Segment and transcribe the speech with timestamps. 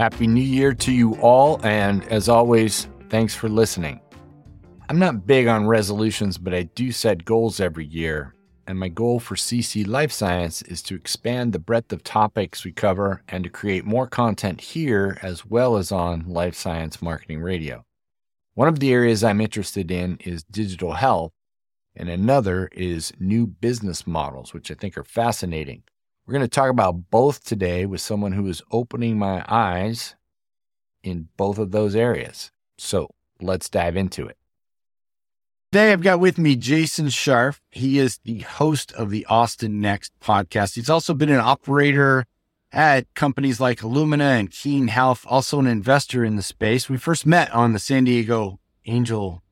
[0.00, 4.00] Happy New Year to you all, and as always, thanks for listening.
[4.88, 8.34] I'm not big on resolutions, but I do set goals every year,
[8.66, 12.72] and my goal for CC Life Science is to expand the breadth of topics we
[12.72, 17.84] cover and to create more content here as well as on Life Science Marketing Radio.
[18.54, 21.32] One of the areas I'm interested in is digital health,
[21.94, 25.82] and another is new business models, which I think are fascinating.
[26.30, 30.14] We're going to talk about both today with someone who is opening my eyes
[31.02, 32.52] in both of those areas.
[32.78, 34.36] So let's dive into it.
[35.72, 37.58] Today, I've got with me Jason Scharf.
[37.72, 40.76] He is the host of the Austin Next podcast.
[40.76, 42.26] He's also been an operator
[42.70, 46.88] at companies like Illumina and Keen Health, also an investor in the space.
[46.88, 49.42] We first met on the San Diego Angel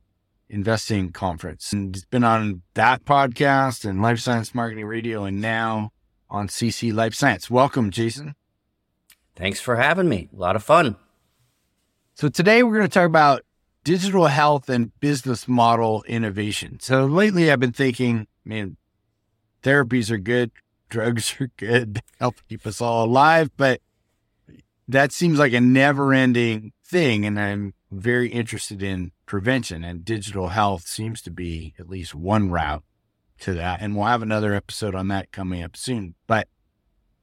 [0.48, 5.90] Investing Conference and he's been on that podcast and Life Science Marketing Radio and now
[6.30, 7.50] on CC Life Science.
[7.50, 8.34] Welcome, Jason.
[9.36, 10.28] Thanks for having me.
[10.34, 10.96] A lot of fun.
[12.14, 13.42] So, today we're going to talk about
[13.84, 16.80] digital health and business model innovation.
[16.80, 18.76] So, lately I've been thinking, man,
[19.62, 20.50] therapies are good,
[20.88, 23.80] drugs are good, help keep us all alive, but
[24.88, 27.24] that seems like a never ending thing.
[27.24, 32.50] And I'm very interested in prevention, and digital health seems to be at least one
[32.50, 32.82] route
[33.41, 33.81] to that.
[33.81, 36.14] And we'll have another episode on that coming up soon.
[36.27, 36.48] But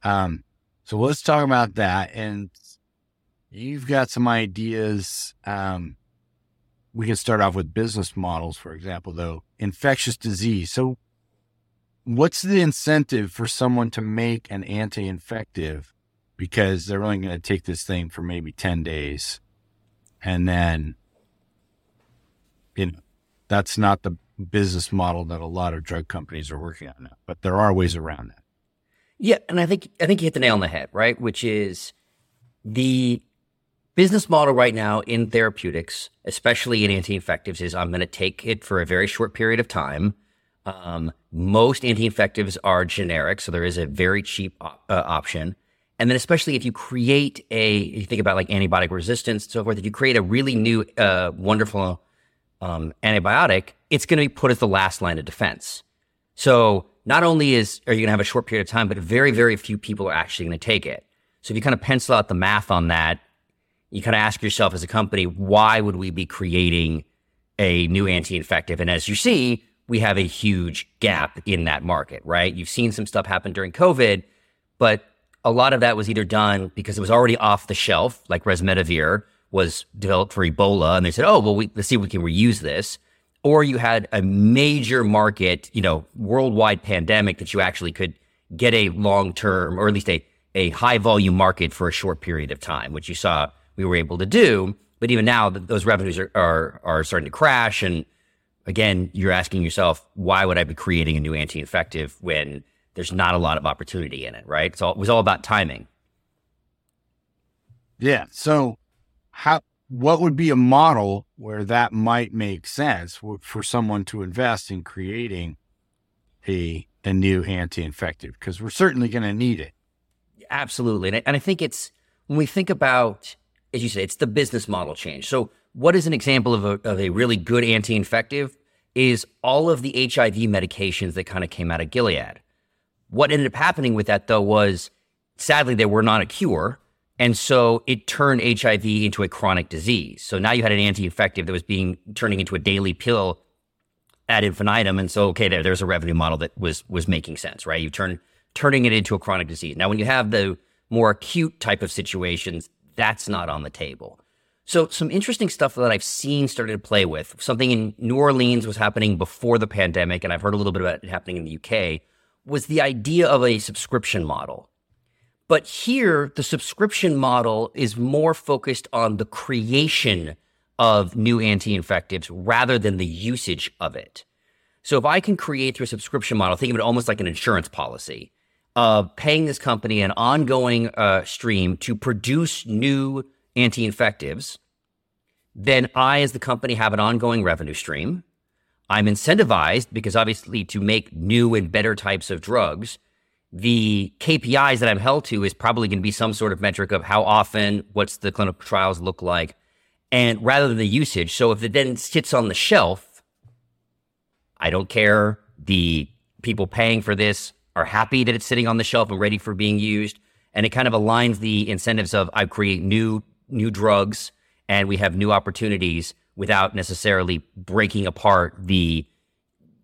[0.02, 0.44] um,
[0.84, 2.10] so let's talk about that.
[2.14, 2.50] And
[3.50, 5.34] you've got some ideas.
[5.44, 5.96] Um,
[6.94, 10.70] we can start off with business models, for example, though infectious disease.
[10.70, 10.98] So,
[12.04, 15.92] what's the incentive for someone to make an anti infective
[16.36, 19.40] because they're only going to take this thing for maybe 10 days?
[20.22, 20.94] And then,
[22.74, 22.98] you know,
[23.48, 27.16] that's not the business model that a lot of drug companies are working on now,
[27.26, 28.42] but there are ways around that.
[29.18, 31.18] Yeah, and I think I think you hit the nail on the head, right?
[31.20, 31.92] Which is
[32.64, 33.22] the
[33.94, 38.62] business model right now in therapeutics, especially in anti-infectives, is I'm going to take it
[38.62, 40.14] for a very short period of time.
[40.66, 45.56] Um, most anti-infectives are generic, so there is a very cheap op- uh, option.
[45.98, 49.64] And then, especially if you create a, you think about like antibiotic resistance and so
[49.64, 52.02] forth, if you create a really new, uh, wonderful
[52.60, 55.82] um, antibiotic, it's going to be put as the last line of defense.
[56.34, 58.98] So not only is are you going to have a short period of time, but
[58.98, 61.04] very, very few people are actually going to take it.
[61.42, 63.20] So if you kind of pencil out the math on that,
[63.90, 67.04] you kind of ask yourself as a company, why would we be creating
[67.58, 68.80] a new anti-infective?
[68.80, 72.52] And as you see, we have a huge gap in that market, right?
[72.52, 74.24] You've seen some stuff happen during COVID,
[74.78, 75.04] but
[75.44, 78.42] a lot of that was either done because it was already off the shelf, like
[78.42, 82.08] remdesivir, was developed for Ebola, and they said, "Oh, well, we, let's see if we
[82.08, 82.98] can reuse this."
[83.42, 88.14] Or you had a major market, you know, worldwide pandemic that you actually could
[88.56, 90.24] get a long term, or at least a
[90.56, 93.94] a high volume market for a short period of time, which you saw we were
[93.94, 94.74] able to do.
[94.98, 97.82] But even now, those revenues are, are, are starting to crash.
[97.82, 98.06] And
[98.64, 102.64] again, you're asking yourself, why would I be creating a new anti-infective when
[102.94, 104.74] there's not a lot of opportunity in it, right?
[104.76, 105.86] So it was all about timing.
[107.98, 108.24] Yeah.
[108.30, 108.78] So
[109.36, 114.70] how what would be a model where that might make sense for someone to invest
[114.70, 115.58] in creating
[116.48, 118.32] a a new anti-infective?
[118.32, 119.72] Because we're certainly going to need it.
[120.50, 121.08] Absolutely.
[121.10, 121.92] And I, and I think it's
[122.28, 123.36] when we think about
[123.74, 125.28] as you say it's the business model change.
[125.28, 128.56] So what is an example of a, of a really good anti-infective
[128.94, 132.40] is all of the hiv medications that kind of came out of gilead.
[133.10, 134.90] What ended up happening with that though was
[135.36, 136.80] sadly they were not a cure
[137.18, 140.22] and so it turned HIV into a chronic disease.
[140.22, 143.40] So now you had an anti-infective that was being turning into a daily pill
[144.28, 144.98] ad infinitum.
[144.98, 147.80] And so, okay, there, there's a revenue model that was was making sense, right?
[147.80, 148.20] You turn
[148.54, 149.76] turning it into a chronic disease.
[149.76, 150.58] Now, when you have the
[150.90, 154.20] more acute type of situations, that's not on the table.
[154.64, 157.36] So some interesting stuff that I've seen started to play with.
[157.38, 160.82] Something in New Orleans was happening before the pandemic, and I've heard a little bit
[160.82, 162.00] about it happening in the UK,
[162.44, 164.70] was the idea of a subscription model.
[165.48, 170.36] But here, the subscription model is more focused on the creation
[170.78, 174.24] of new anti infectives rather than the usage of it.
[174.82, 177.26] So if I can create through a subscription model, think of it almost like an
[177.26, 178.32] insurance policy
[178.74, 183.24] of paying this company an ongoing uh, stream to produce new
[183.56, 184.58] anti infectives,
[185.54, 188.22] then I, as the company, have an ongoing revenue stream.
[188.88, 192.98] I'm incentivized because obviously to make new and better types of drugs
[193.52, 196.92] the KPIs that I'm held to is probably going to be some sort of metric
[196.92, 199.56] of how often, what's the clinical trials look like,
[200.12, 201.34] and rather than the usage.
[201.34, 203.22] So if it then sits on the shelf,
[204.58, 205.38] I don't care.
[205.58, 206.08] The
[206.42, 209.54] people paying for this are happy that it's sitting on the shelf and ready for
[209.54, 210.18] being used.
[210.54, 214.32] and it kind of aligns the incentives of I create new new drugs
[214.68, 219.06] and we have new opportunities without necessarily breaking apart the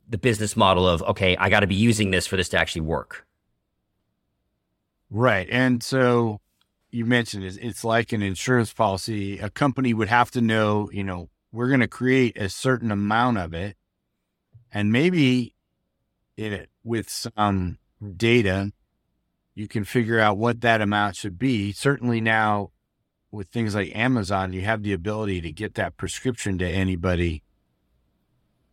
[0.08, 2.82] the business model of okay, I got to be using this for this to actually
[2.82, 3.26] work.
[5.14, 5.46] Right.
[5.50, 6.40] And so
[6.90, 9.38] you mentioned it, it's like an insurance policy.
[9.38, 13.36] A company would have to know, you know, we're going to create a certain amount
[13.36, 13.76] of it.
[14.72, 15.54] And maybe
[16.38, 17.76] it, with some
[18.16, 18.72] data,
[19.54, 21.72] you can figure out what that amount should be.
[21.72, 22.70] Certainly now
[23.30, 27.42] with things like Amazon, you have the ability to get that prescription to anybody.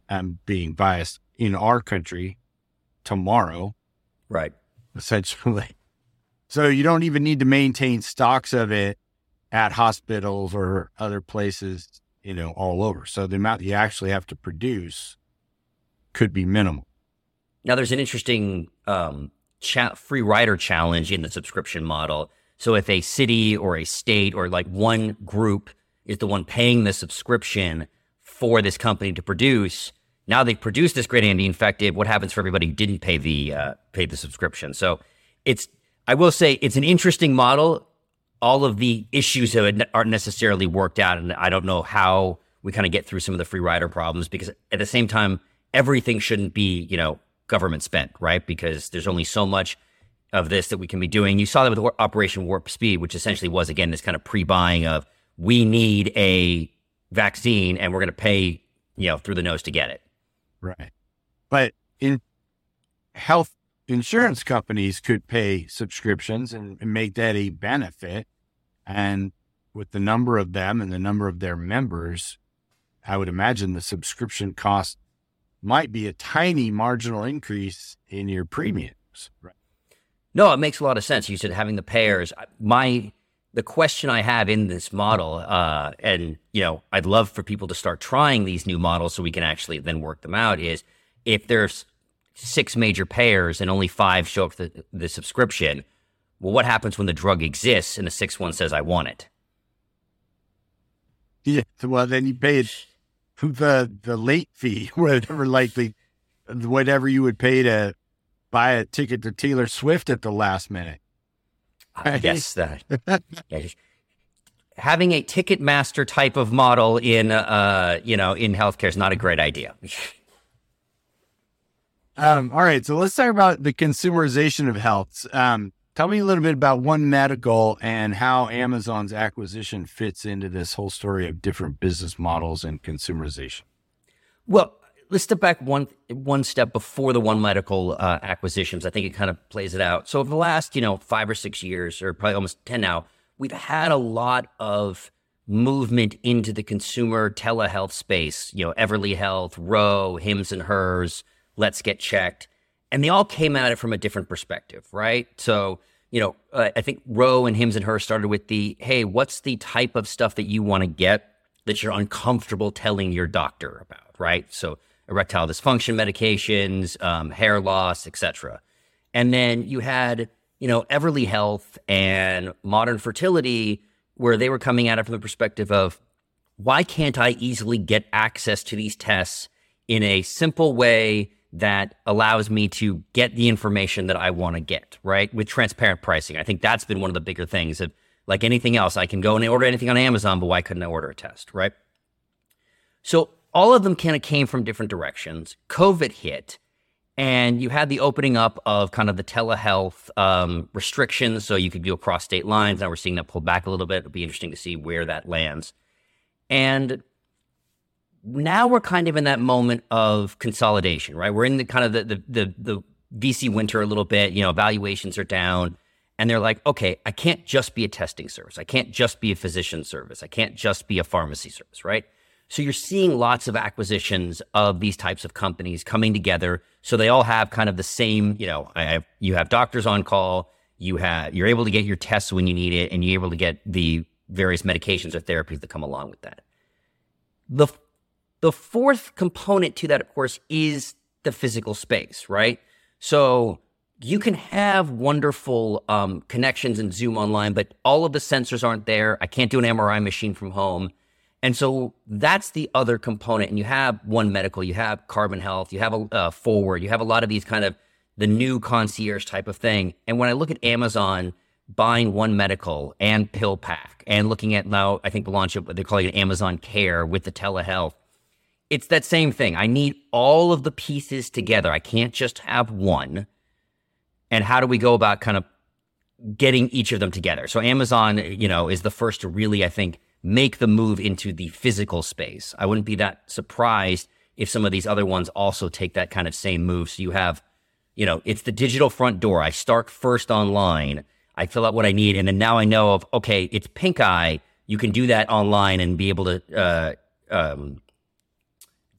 [0.07, 2.37] I'm being biased in our country
[3.03, 3.75] tomorrow.
[4.29, 4.53] Right.
[4.95, 5.75] Essentially.
[6.49, 8.97] So you don't even need to maintain stocks of it
[9.51, 13.05] at hospitals or other places, you know, all over.
[13.05, 15.15] So the amount you actually have to produce
[16.11, 16.87] could be minimal.
[17.63, 22.31] Now, there's an interesting um, cha- free rider challenge in the subscription model.
[22.57, 25.69] So if a city or a state or like one group
[26.05, 27.87] is the one paying the subscription
[28.21, 29.91] for this company to produce,
[30.25, 31.95] now they've produced this great anti-infective.
[31.95, 34.73] What happens for everybody who didn't pay the uh, pay the subscription?
[34.73, 34.99] So
[35.45, 35.67] it's
[36.09, 37.87] I will say it's an interesting model.
[38.41, 42.87] All of the issues aren't necessarily worked out, and I don't know how we kind
[42.87, 45.39] of get through some of the free rider problems because at the same time,
[45.71, 48.43] everything shouldn't be you know government spent, right?
[48.43, 49.77] Because there's only so much
[50.33, 51.37] of this that we can be doing.
[51.37, 54.87] You saw that with Operation Warp Speed, which essentially was again this kind of pre-buying
[54.87, 55.05] of
[55.37, 56.71] we need a
[57.11, 58.63] vaccine and we're going to pay
[58.97, 60.01] you know through the nose to get it.
[60.59, 60.89] Right,
[61.51, 62.19] but in
[63.13, 63.51] health
[63.89, 68.27] insurance companies could pay subscriptions and, and make that a benefit.
[68.85, 69.31] And
[69.73, 72.37] with the number of them and the number of their members,
[73.05, 74.97] I would imagine the subscription cost
[75.61, 79.29] might be a tiny marginal increase in your premiums.
[79.41, 79.55] Right.
[80.33, 81.29] No, it makes a lot of sense.
[81.29, 82.31] You said having the payers.
[82.59, 83.11] My
[83.53, 87.67] the question I have in this model, uh, and you know, I'd love for people
[87.67, 90.59] to start trying these new models so we can actually then work them out.
[90.59, 90.83] Is
[91.25, 91.85] if there's
[92.39, 95.83] six major payers and only five show up the, the subscription.
[96.39, 99.29] Well, what happens when the drug exists and the sixth one says, I want it?
[101.43, 101.63] Yeah.
[101.83, 102.85] Well, then you pay it
[103.41, 105.95] the, the late fee, whatever, likely,
[106.47, 107.93] whatever you would pay to
[108.51, 110.99] buy a ticket to Taylor Swift at the last minute.
[111.95, 112.83] I guess that.
[114.79, 119.15] having a Ticketmaster type of model in, uh, you know, in healthcare is not a
[119.15, 119.75] great idea.
[122.21, 125.25] Um, all right, so let's talk about the consumerization of health.
[125.31, 130.49] Um, tell me a little bit about One Medical and how Amazon's acquisition fits into
[130.49, 133.61] this whole story of different business models and consumerization.
[134.45, 134.73] Well,
[135.09, 138.85] let's step back one one step before the One Medical uh, acquisitions.
[138.85, 140.09] I think it kind of plays it out.
[140.09, 143.05] So, over the last you know five or six years, or probably almost ten now,
[143.37, 145.09] we've had a lot of
[145.47, 148.51] movement into the consumer telehealth space.
[148.53, 151.23] You know, Everly Health, Ro, Hims and Hers
[151.59, 152.47] LetsGetChecked.
[152.91, 155.27] And they all came at it from a different perspective, right?
[155.37, 159.03] So, you know, uh, I think Ro and Hims and Her started with the, hey,
[159.03, 161.35] what's the type of stuff that you want to get
[161.65, 164.51] that you're uncomfortable telling your doctor about, right?
[164.51, 168.61] So, erectile dysfunction medications, um, hair loss, etc.
[169.13, 173.83] And then you had, you know, Everly Health and Modern Fertility,
[174.15, 175.99] where they were coming at it from the perspective of,
[176.57, 179.47] why can't I easily get access to these tests
[179.87, 184.59] in a simple way that allows me to get the information that I want to
[184.59, 185.33] get, right?
[185.33, 186.37] With transparent pricing.
[186.37, 187.91] I think that's been one of the bigger things of
[188.27, 188.97] like anything else.
[188.97, 191.53] I can go and order anything on Amazon, but why couldn't I order a test,
[191.53, 191.73] right?
[193.01, 195.55] So all of them kind of came from different directions.
[195.69, 196.59] COVID hit,
[197.17, 201.45] and you had the opening up of kind of the telehealth um, restrictions.
[201.45, 202.81] So you could go across state lines.
[202.81, 203.99] Now we're seeing that pull back a little bit.
[203.99, 205.73] It'll be interesting to see where that lands.
[206.49, 207.03] And
[208.23, 211.33] now we're kind of in that moment of consolidation, right?
[211.33, 212.83] We're in the kind of the, the the the,
[213.17, 214.33] VC winter a little bit.
[214.33, 215.77] You know, valuations are down,
[216.19, 218.59] and they're like, okay, I can't just be a testing service.
[218.59, 220.21] I can't just be a physician service.
[220.21, 222.05] I can't just be a pharmacy service, right?
[222.49, 226.63] So you're seeing lots of acquisitions of these types of companies coming together.
[226.81, 230.03] So they all have kind of the same, you know, have, you have doctors on
[230.03, 230.51] call.
[230.77, 233.31] You have you're able to get your tests when you need it, and you're able
[233.31, 236.41] to get the various medications or therapies that come along with that.
[237.49, 237.67] The
[238.41, 242.59] the fourth component to that, of course, is the physical space, right?
[242.99, 243.59] So
[244.01, 248.85] you can have wonderful um, connections and Zoom online, but all of the sensors aren't
[248.85, 249.17] there.
[249.21, 250.91] I can't do an MRI machine from home.
[251.41, 253.49] And so that's the other component.
[253.49, 256.89] And you have One Medical, you have Carbon Health, you have a uh, Forward, you
[256.89, 257.75] have a lot of these kind of
[258.17, 259.93] the new concierge type of thing.
[260.05, 261.33] And when I look at Amazon,
[261.73, 265.85] buying One Medical and PillPack and looking at now, I think the launch of they're
[265.85, 267.93] calling it Amazon Care with the telehealth.
[268.69, 269.55] It's that same thing.
[269.55, 271.71] I need all of the pieces together.
[271.71, 273.27] I can't just have one.
[274.29, 275.43] And how do we go about kind of
[276.37, 277.47] getting each of them together?
[277.47, 281.33] So Amazon, you know, is the first to really, I think, make the move into
[281.33, 282.53] the physical space.
[282.59, 284.07] I wouldn't be that surprised
[284.37, 286.89] if some of these other ones also take that kind of same move.
[286.91, 287.41] So you have,
[287.95, 289.41] you know, it's the digital front door.
[289.41, 291.05] I start first online
[291.39, 294.01] I fill out what I need, and then now I know of okay, it's pink
[294.01, 294.41] eye.
[294.67, 296.93] You can do that online and be able to uh,
[297.31, 297.81] um,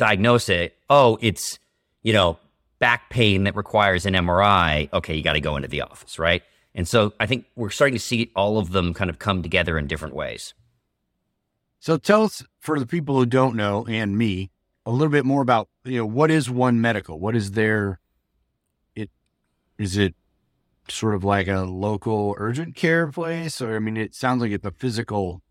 [0.01, 0.77] diagnose it.
[0.89, 1.59] Oh, it's
[2.03, 2.39] you know
[2.79, 4.89] back pain that requires an MRI.
[4.93, 6.43] Okay, you got to go into the office, right?
[6.75, 9.77] And so I think we're starting to see all of them kind of come together
[9.79, 10.55] in different ways.
[11.81, 14.51] So tell us for the people who don't know and me
[14.87, 17.21] a little bit more about you know what is One Medical?
[17.21, 18.01] What is their
[18.97, 19.11] it
[19.79, 20.15] is it
[20.89, 24.67] sort of like a local urgent care place, or I mean, it sounds like it's
[24.67, 25.43] a physical.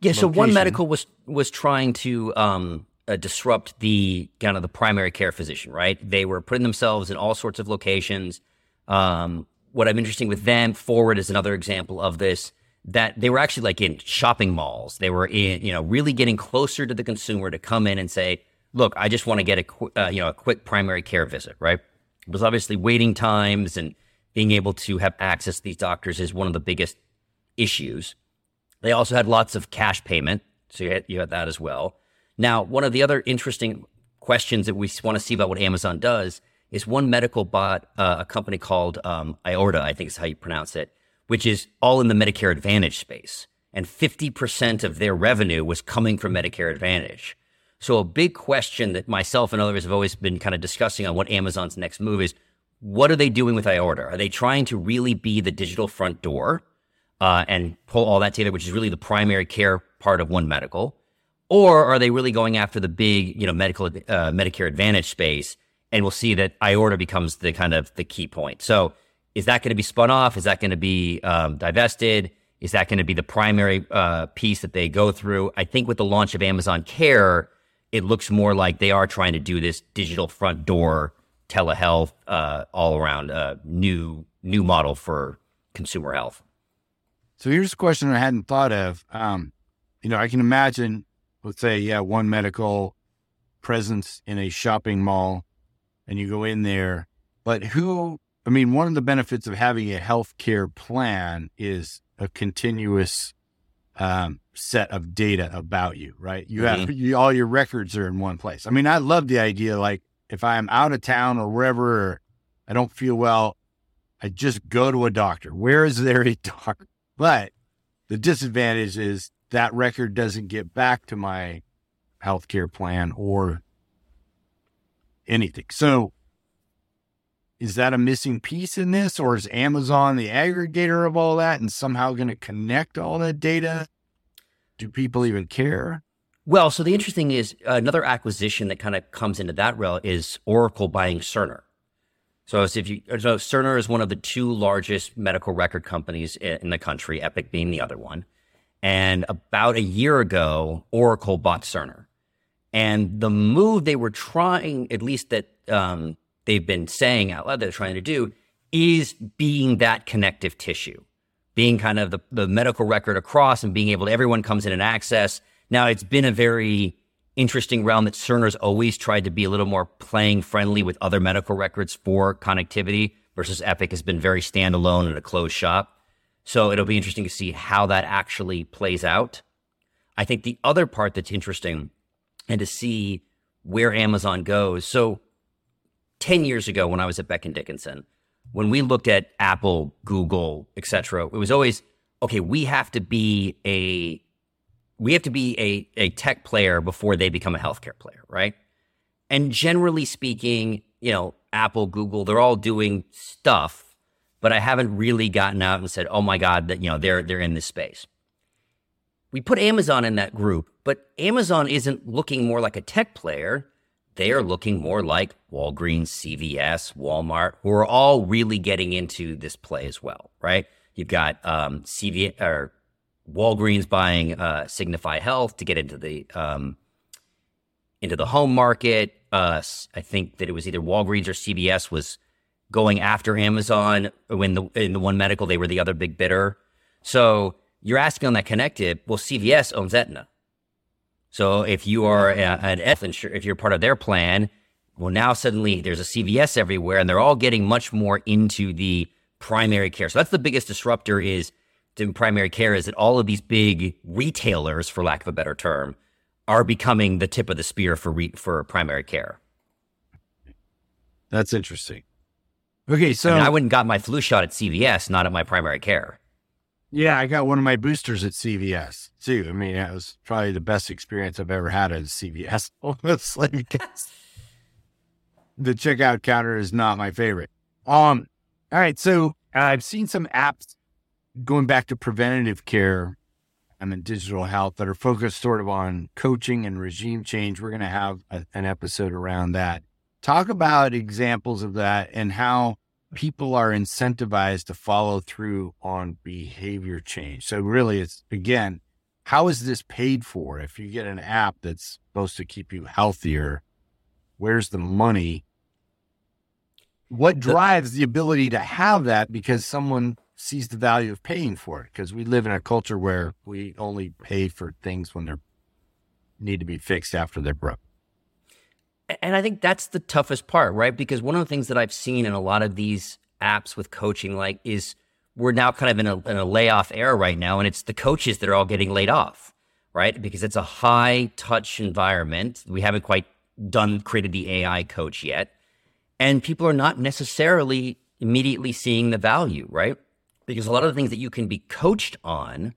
[0.00, 0.12] Yeah.
[0.12, 5.10] So One Medical was was trying to um, uh, disrupt the kind of the primary
[5.10, 5.98] care physician, right?
[6.08, 8.40] They were putting themselves in all sorts of locations.
[8.86, 12.52] Um, what I'm interesting with them, Forward is another example of this.
[12.84, 14.98] That they were actually like in shopping malls.
[14.98, 18.10] They were in, you know, really getting closer to the consumer to come in and
[18.10, 21.02] say, "Look, I just want to get a, qu- uh, you know, a quick primary
[21.02, 21.80] care visit." Right?
[22.26, 23.94] Was obviously waiting times and
[24.32, 26.96] being able to have access to these doctors is one of the biggest
[27.56, 28.14] issues.
[28.80, 31.96] They also had lots of cash payment, so you had, you had that as well.
[32.38, 33.84] Now, one of the other interesting
[34.20, 36.40] questions that we want to see about what Amazon does
[36.70, 40.36] is one medical bought uh, a company called um, Iora, I think is how you
[40.36, 40.92] pronounce it,
[41.26, 43.46] which is all in the Medicare Advantage space.
[43.72, 47.36] And 50% of their revenue was coming from Medicare Advantage.
[47.80, 51.14] So, a big question that myself and others have always been kind of discussing on
[51.14, 52.34] what Amazon's next move is
[52.80, 54.12] what are they doing with Iora?
[54.12, 56.62] Are they trying to really be the digital front door
[57.20, 60.48] uh, and pull all that together, which is really the primary care part of One
[60.48, 60.96] Medical?
[61.48, 65.56] Or are they really going after the big, you know, medical uh, Medicare Advantage space?
[65.90, 68.60] And we'll see that Iora becomes the kind of the key point.
[68.60, 68.92] So,
[69.34, 70.36] is that going to be spun off?
[70.36, 72.30] Is that going to be um, divested?
[72.60, 75.52] Is that going to be the primary uh, piece that they go through?
[75.56, 77.48] I think with the launch of Amazon Care,
[77.92, 81.14] it looks more like they are trying to do this digital front door
[81.48, 85.38] telehealth, uh, all around uh, new new model for
[85.74, 86.42] consumer health.
[87.36, 89.04] So here's a question I hadn't thought of.
[89.12, 89.52] Um,
[90.02, 91.04] you know, I can imagine,
[91.48, 92.94] let's say, yeah, one medical
[93.62, 95.46] presence in a shopping mall,
[96.06, 97.08] and you go in there,
[97.42, 98.20] but who?
[98.44, 103.32] I mean, one of the benefits of having a healthcare plan is a continuous
[103.96, 106.46] um, set of data about you, right?
[106.48, 106.92] You have mm-hmm.
[106.92, 108.66] you, all your records are in one place.
[108.66, 112.20] I mean, I love the idea, like if I'm out of town or wherever, or
[112.66, 113.56] I don't feel well,
[114.22, 115.54] I just go to a doctor.
[115.54, 116.88] Where is there a doctor?
[117.16, 117.52] But
[118.08, 121.62] the disadvantage is that record doesn't get back to my
[122.24, 123.62] healthcare plan or
[125.26, 125.66] anything.
[125.70, 126.12] So
[127.60, 131.60] is that a missing piece in this, or is Amazon the aggregator of all that
[131.60, 133.88] and somehow going to connect all that data?
[134.78, 136.02] Do people even care?
[136.46, 140.38] Well, so the interesting is another acquisition that kind of comes into that realm is
[140.46, 141.62] Oracle buying Cerner.
[142.46, 146.70] So if you so Cerner is one of the two largest medical record companies in
[146.70, 148.24] the country, Epic being the other one.
[148.82, 152.06] And about a year ago, Oracle bought Cerner.
[152.72, 157.60] And the move they were trying, at least that um, they've been saying out loud
[157.60, 158.32] they're trying to do,
[158.70, 161.02] is being that connective tissue,
[161.54, 164.72] being kind of the, the medical record across and being able to, everyone comes in
[164.72, 166.96] and access now, it's been a very
[167.36, 171.20] interesting realm that Cerner's always tried to be a little more playing friendly with other
[171.20, 175.97] medical records for connectivity versus Epic has been very standalone and a closed shop.
[176.48, 179.42] So it'll be interesting to see how that actually plays out.
[180.16, 181.90] I think the other part that's interesting
[182.48, 183.26] and to see
[183.64, 184.86] where Amazon goes.
[184.86, 185.20] So
[186.20, 188.04] 10 years ago when I was at Becton Dickinson,
[188.52, 191.82] when we looked at Apple, Google, etc., it was always
[192.22, 194.24] okay, we have to be a
[194.98, 198.54] we have to be a, a tech player before they become a healthcare player, right?
[199.28, 203.87] And generally speaking, you know, Apple, Google, they're all doing stuff,
[204.40, 207.22] but I haven't really gotten out and said, "Oh my God, that you know they're
[207.22, 208.06] they're in this space."
[209.30, 213.66] We put Amazon in that group, but Amazon isn't looking more like a tech player.
[214.14, 219.54] They are looking more like Walgreens, CVS, Walmart, who are all really getting into this
[219.54, 220.66] play as well, right?
[220.94, 222.72] You've got um, CVS or
[223.32, 226.76] Walgreens buying uh, Signify Health to get into the um,
[228.00, 229.14] into the home market.
[229.30, 229.62] Uh,
[229.94, 232.18] I think that it was either Walgreens or CVS was
[232.70, 236.58] going after Amazon when the in the one medical they were the other big bidder.
[237.02, 239.00] So you're asking on that connected.
[239.06, 240.28] Well, CVS owns Aetna.
[241.30, 244.50] So if you are an insure, if you're part of their plan,
[244.96, 249.06] well, now suddenly there's a CVS everywhere, and they're all getting much more into the
[249.38, 250.08] primary care.
[250.08, 251.52] So that's the biggest disruptor is
[251.96, 255.54] in primary care is that all of these big retailers, for lack of a better
[255.54, 255.96] term,
[256.46, 259.40] are becoming the tip of the spear for re- for primary care.
[261.30, 262.04] That's interesting.
[262.90, 265.32] Okay, so I, mean, I went and got my flu shot at CVS, not at
[265.32, 266.20] my primary care.
[266.90, 269.46] Yeah, I got one of my boosters at CVS too.
[269.48, 272.70] I mean, it was probably the best experience I've ever had at CVS.
[272.82, 274.08] Honestly, because
[275.58, 277.50] the checkout counter is not my favorite.
[277.86, 278.26] Um,
[278.72, 280.76] all right, so I've seen some apps
[281.44, 283.18] going back to preventative care
[283.80, 287.60] and then digital health that are focused sort of on coaching and regime change.
[287.60, 289.82] We're going to have a, an episode around that.
[290.20, 292.76] Talk about examples of that and how
[293.14, 297.46] people are incentivized to follow through on behavior change.
[297.46, 298.80] So, really, it's again,
[299.24, 300.58] how is this paid for?
[300.58, 303.62] If you get an app that's supposed to keep you healthier,
[304.36, 305.44] where's the money?
[307.08, 311.82] What drives the ability to have that because someone sees the value of paying for
[311.82, 311.90] it?
[311.92, 315.40] Because we live in a culture where we only pay for things when they're
[316.40, 317.80] need to be fixed after they're broke.
[319.22, 320.94] And I think that's the toughest part, right?
[320.94, 323.90] Because one of the things that I've seen in a lot of these apps with
[323.90, 324.94] coaching, like, is
[325.34, 327.94] we're now kind of in a, in a layoff era right now, and it's the
[327.94, 329.54] coaches that are all getting laid off,
[329.94, 330.20] right?
[330.20, 332.64] Because it's a high touch environment.
[332.66, 333.24] We haven't quite
[333.70, 335.52] done created the AI coach yet,
[336.20, 339.96] and people are not necessarily immediately seeing the value, right?
[340.44, 342.74] Because a lot of the things that you can be coached on,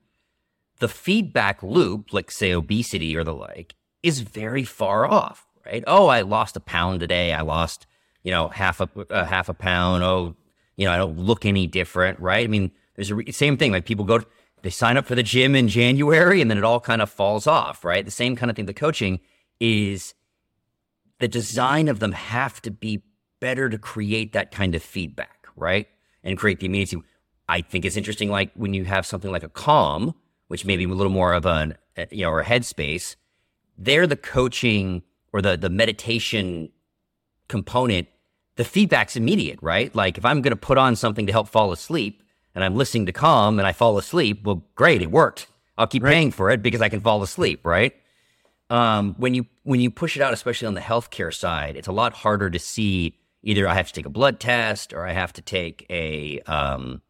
[0.78, 5.84] the feedback loop, like say obesity or the like, is very far off right?
[5.86, 7.32] Oh, I lost a pound today.
[7.32, 7.86] I lost,
[8.22, 10.02] you know, half a uh, half a pound.
[10.02, 10.34] Oh,
[10.76, 12.44] you know, I don't look any different, right?
[12.44, 13.72] I mean, there's a re- same thing.
[13.72, 14.20] Like people go,
[14.62, 17.46] they sign up for the gym in January, and then it all kind of falls
[17.46, 18.04] off, right?
[18.04, 18.66] The same kind of thing.
[18.66, 19.20] The coaching
[19.60, 20.14] is
[21.18, 23.02] the design of them have to be
[23.40, 25.88] better to create that kind of feedback, right?
[26.24, 27.02] And create the immediacy.
[27.48, 30.14] I think it's interesting, like when you have something like a calm,
[30.48, 31.76] which may be a little more of an,
[32.10, 33.16] you know, or a headspace.
[33.78, 36.70] They're the coaching or the the meditation
[37.48, 38.08] component,
[38.56, 39.94] the feedback's immediate, right?
[39.94, 42.22] Like if I'm going to put on something to help fall asleep
[42.54, 45.46] and I'm listening to Calm and I fall asleep, well, great, it worked.
[45.78, 46.12] I'll keep right.
[46.12, 47.94] paying for it because I can fall asleep, right?
[48.70, 51.92] Um, when you when you push it out, especially on the healthcare side, it's a
[51.92, 53.18] lot harder to see.
[53.44, 57.02] Either I have to take a blood test, or I have to take a, um,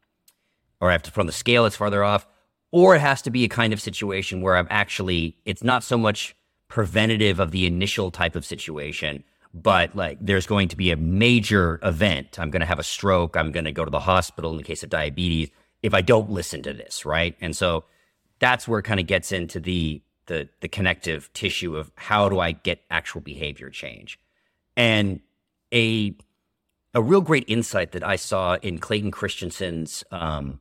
[0.80, 2.26] or I have to put on the scale that's farther off,
[2.70, 5.36] or it has to be a kind of situation where I'm actually.
[5.44, 6.34] It's not so much
[6.72, 11.78] preventative of the initial type of situation but like there's going to be a major
[11.82, 12.38] event.
[12.38, 13.36] I'm going to have a stroke.
[13.36, 15.50] I'm going to go to the hospital in the case of diabetes
[15.82, 17.36] if i don't listen to this right?
[17.42, 17.84] And so
[18.38, 22.40] that's where it kind of gets into the the the connective tissue of how do
[22.40, 24.18] i get actual behavior change.
[24.74, 25.20] And
[25.74, 26.16] a
[26.94, 30.58] a real great insight that i saw in clayton christensen's um,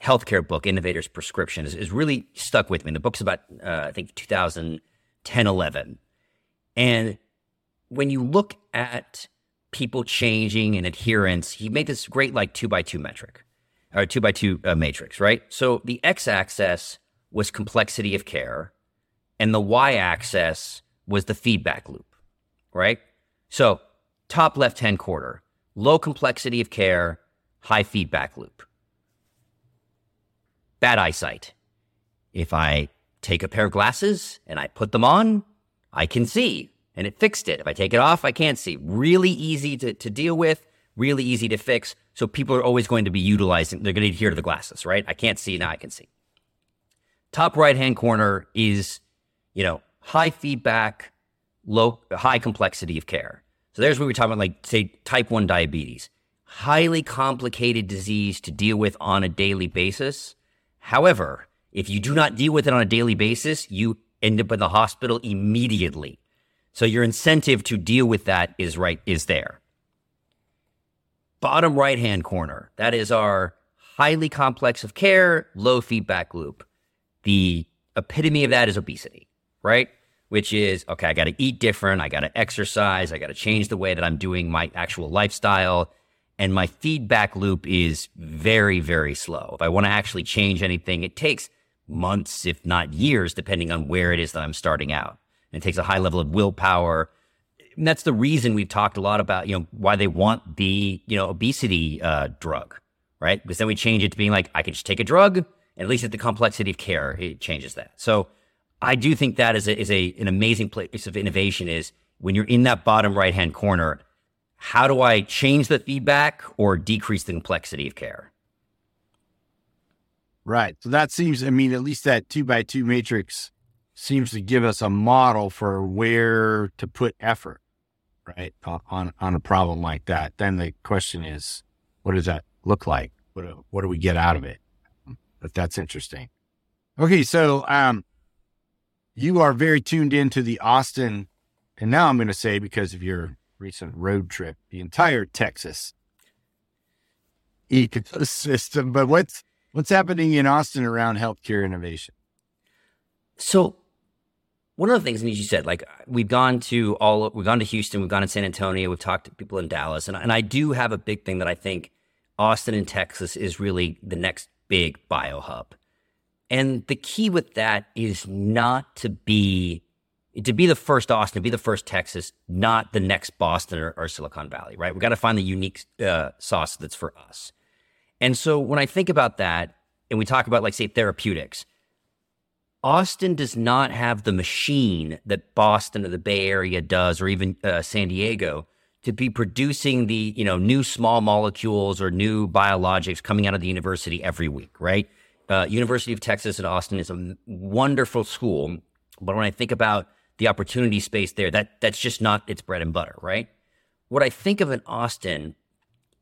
[0.00, 2.92] healthcare book innovator's prescription is, is really stuck with me.
[2.92, 4.80] The book's about uh, i think 2000
[5.28, 5.98] 10, 11.
[6.74, 7.18] And
[7.90, 9.28] when you look at
[9.72, 13.44] people changing and adherence, he made this great like two by two metric
[13.94, 15.42] or two by two uh, matrix, right?
[15.50, 16.98] So the x axis
[17.30, 18.72] was complexity of care,
[19.38, 22.06] and the y axis was the feedback loop,
[22.72, 22.98] right?
[23.50, 23.82] So
[24.28, 25.42] top left hand quarter,
[25.74, 27.20] low complexity of care,
[27.60, 28.62] high feedback loop.
[30.80, 31.52] Bad eyesight.
[32.32, 32.88] If I
[33.28, 35.44] take a pair of glasses and I put them on,
[35.92, 37.60] I can see and it fixed it.
[37.60, 38.78] If I take it off, I can't see.
[38.80, 40.62] Really easy to, to deal with,
[40.96, 41.94] really easy to fix.
[42.14, 44.86] So people are always going to be utilizing, they're going to adhere to the glasses,
[44.86, 45.04] right?
[45.06, 46.08] I can't see, now I can see.
[47.30, 49.00] Top right hand corner is,
[49.52, 51.12] you know, high feedback,
[51.66, 53.42] low, high complexity of care.
[53.74, 56.08] So there's what we're talking about, like, say, type 1 diabetes.
[56.44, 60.34] Highly complicated disease to deal with on a daily basis.
[60.78, 64.52] However, if you do not deal with it on a daily basis, you end up
[64.52, 66.18] in the hospital immediately.
[66.72, 69.60] So your incentive to deal with that is right is there.
[71.40, 73.54] Bottom right hand corner, that is our
[73.96, 76.64] highly complex of care, low feedback loop.
[77.24, 79.28] The epitome of that is obesity,
[79.62, 79.88] right?
[80.28, 83.34] Which is okay, I got to eat different, I got to exercise, I got to
[83.34, 85.92] change the way that I'm doing my actual lifestyle
[86.38, 89.52] and my feedback loop is very very slow.
[89.54, 91.50] If I want to actually change anything, it takes
[91.88, 95.18] months, if not years, depending on where it is that I'm starting out.
[95.52, 97.10] And it takes a high level of willpower,
[97.78, 101.00] And that's the reason we've talked a lot about, you know, why they want the,
[101.06, 102.74] you know, obesity uh, drug,
[103.20, 103.40] right?
[103.40, 105.46] Because then we change it to being like, I can just take a drug, and
[105.76, 107.92] at least at the complexity of care, it changes that.
[107.96, 108.26] So
[108.82, 111.68] I do think that is a, is a an amazing place of innovation.
[111.68, 114.00] Is when you're in that bottom right hand corner,
[114.56, 118.32] how do I change the feedback or decrease the complexity of care?
[120.48, 120.78] Right.
[120.80, 123.50] So that seems, I mean, at least that two by two matrix
[123.94, 127.60] seems to give us a model for where to put effort,
[128.26, 130.32] right, on on a problem like that.
[130.38, 131.62] Then the question is,
[132.02, 133.12] what does that look like?
[133.34, 134.56] What what do we get out of it?
[135.38, 136.30] But that's interesting.
[136.98, 138.06] Okay, so um,
[139.14, 141.28] you are very tuned into the Austin,
[141.76, 145.92] and now I'm going to say because of your recent road trip, the entire Texas
[147.70, 148.94] ecosystem.
[148.94, 152.14] But what's what's happening in Austin around healthcare innovation?
[153.36, 153.76] So
[154.76, 158.00] one of the things, you said, like we've gone to all, we've gone to Houston,
[158.00, 160.72] we've gone to San Antonio, we've talked to people in Dallas, and, and I do
[160.72, 161.90] have a big thing that I think
[162.38, 165.74] Austin and Texas is really the next big bio hub.
[166.50, 169.82] And the key with that is not to be
[170.44, 174.06] to be the first Austin, be the first Texas, not the next Boston or, or
[174.06, 174.94] Silicon Valley, right?
[174.94, 177.52] We've got to find the unique uh, sauce that's for us.
[178.20, 179.74] And so when I think about that,
[180.10, 181.64] and we talk about like say therapeutics,
[182.82, 187.56] Austin does not have the machine that Boston or the Bay Area does, or even
[187.64, 188.66] uh, San Diego,
[189.02, 193.60] to be producing the you know new small molecules or new biologics coming out of
[193.60, 195.08] the university every week, right?
[195.48, 198.76] Uh, University of Texas at Austin is a wonderful school,
[199.20, 202.82] but when I think about the opportunity space there, that that's just not its bread
[202.82, 203.48] and butter, right?
[204.08, 205.54] What I think of in Austin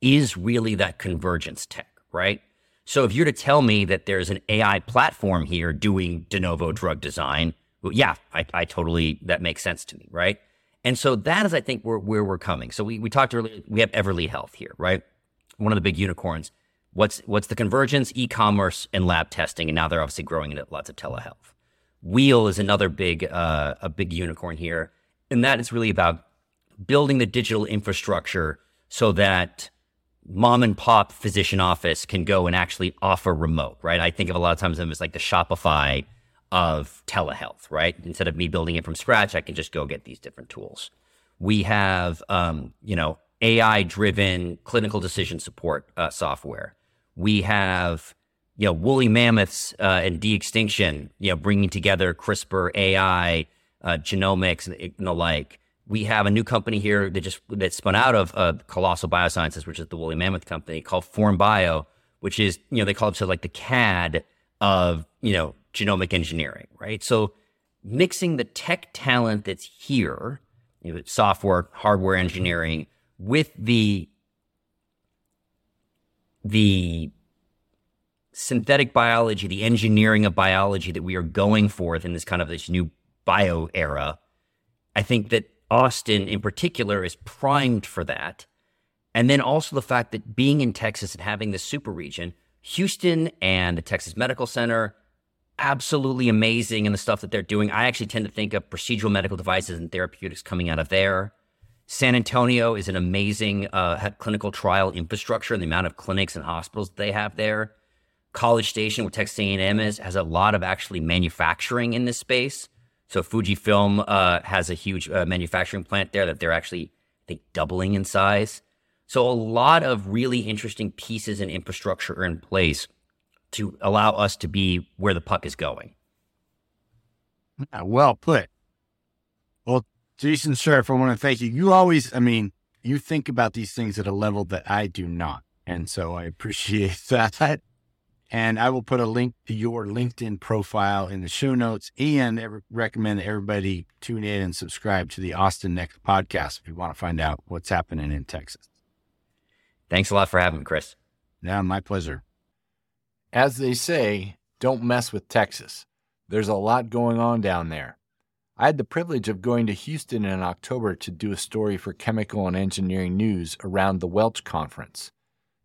[0.00, 2.40] is really that convergence tech, right?
[2.84, 6.70] So if you're to tell me that there's an AI platform here doing de novo
[6.72, 10.38] drug design, well, yeah, I, I totally that makes sense to me, right?
[10.84, 12.70] And so that is, I think, where, where we're coming.
[12.70, 15.02] So we, we talked earlier, we have Everly Health here, right?
[15.58, 16.52] One of the big unicorns.
[16.92, 18.12] What's what's the convergence?
[18.14, 21.52] E-commerce and lab testing, and now they're obviously growing into lots of telehealth.
[22.02, 24.92] Wheel is another big uh, a big unicorn here,
[25.30, 26.24] and that is really about
[26.86, 29.70] building the digital infrastructure so that
[30.28, 33.78] mom and pop physician office can go and actually offer remote.
[33.82, 34.00] Right?
[34.00, 36.04] I think of a lot of times them as like the Shopify
[36.52, 37.70] of telehealth.
[37.70, 37.96] Right?
[38.04, 40.90] Instead of me building it from scratch, I can just go get these different tools.
[41.38, 46.76] We have um, you know AI driven clinical decision support uh, software
[47.16, 48.14] we have
[48.56, 53.46] you know woolly mammoths uh, and de-extinction you know bringing together crispr ai
[53.82, 55.58] uh, genomics and, the like
[55.88, 59.66] we have a new company here that just that spun out of uh, colossal biosciences
[59.66, 61.86] which is the woolly mammoth company called form bio
[62.20, 64.24] which is you know they call it so like the cad
[64.60, 67.02] of you know genomic engineering right?
[67.02, 67.34] So
[67.84, 70.40] mixing the tech talent that's here
[70.82, 72.86] you know, software hardware engineering
[73.18, 74.08] with the
[76.44, 77.10] the
[78.32, 82.48] synthetic biology, the engineering of biology that we are going forth in this kind of
[82.48, 82.90] this new
[83.24, 84.18] bio era,
[84.94, 88.46] I think that Austin in particular is primed for that.
[89.14, 93.30] And then also the fact that being in Texas and having this super region, Houston
[93.40, 94.94] and the Texas Medical Center,
[95.58, 97.70] absolutely amazing in the stuff that they're doing.
[97.70, 101.32] I actually tend to think of procedural medical devices and therapeutics coming out of there.
[101.86, 106.44] San Antonio is an amazing uh, clinical trial infrastructure and the amount of clinics and
[106.44, 107.72] hospitals they have there.
[108.32, 112.68] College Station, where Texas A&M is, has a lot of actually manufacturing in this space.
[113.08, 116.92] So Fujifilm uh, has a huge uh, manufacturing plant there that they're actually,
[117.24, 118.62] I think, doubling in size.
[119.06, 122.88] So a lot of really interesting pieces and infrastructure are in place
[123.52, 125.94] to allow us to be where the puck is going.
[127.82, 128.48] Well put.
[129.64, 129.86] Well,
[130.18, 131.48] Jason Scharf, I want to thank you.
[131.48, 135.06] You always, I mean, you think about these things at a level that I do
[135.06, 135.42] not.
[135.66, 137.60] And so I appreciate that.
[138.30, 142.62] And I will put a link to your LinkedIn profile in the show notes and
[142.70, 146.98] recommend everybody tune in and subscribe to the Austin Next podcast if you want to
[146.98, 148.68] find out what's happening in Texas.
[149.88, 150.96] Thanks a lot for having me, Chris.
[151.40, 152.24] Yeah, my pleasure.
[153.32, 155.86] As they say, don't mess with Texas.
[156.28, 157.98] There's a lot going on down there.
[158.56, 161.92] I had the privilege of going to Houston in October to do a story for
[161.92, 165.12] Chemical and Engineering News around the Welch Conference.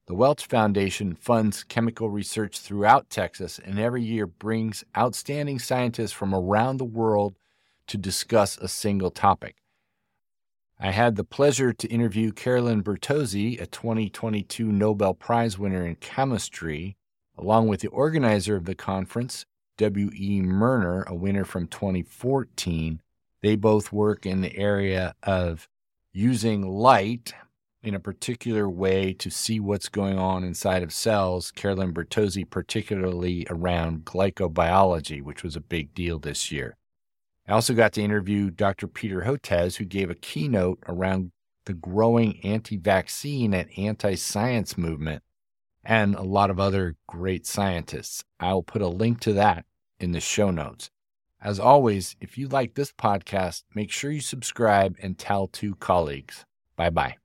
[0.07, 6.33] The Welch Foundation funds chemical research throughout Texas and every year brings outstanding scientists from
[6.33, 7.37] around the world
[7.87, 9.57] to discuss a single topic.
[10.79, 16.97] I had the pleasure to interview Carolyn Bertozzi, a 2022 Nobel Prize winner in chemistry,
[17.37, 19.45] along with the organizer of the conference,
[19.77, 20.41] W.E.
[20.41, 23.01] Moerner, a winner from 2014.
[23.41, 25.69] They both work in the area of
[26.11, 27.33] using light
[27.83, 31.51] in a particular way to see what's going on inside of cells.
[31.51, 36.77] Carolyn Bertozzi, particularly around glycobiology, which was a big deal this year.
[37.47, 38.87] I also got to interview Dr.
[38.87, 41.31] Peter Hotez, who gave a keynote around
[41.65, 45.23] the growing anti vaccine and anti science movement,
[45.83, 48.23] and a lot of other great scientists.
[48.39, 49.65] I'll put a link to that
[49.99, 50.89] in the show notes.
[51.41, 56.45] As always, if you like this podcast, make sure you subscribe and tell two colleagues.
[56.75, 57.20] Bye bye.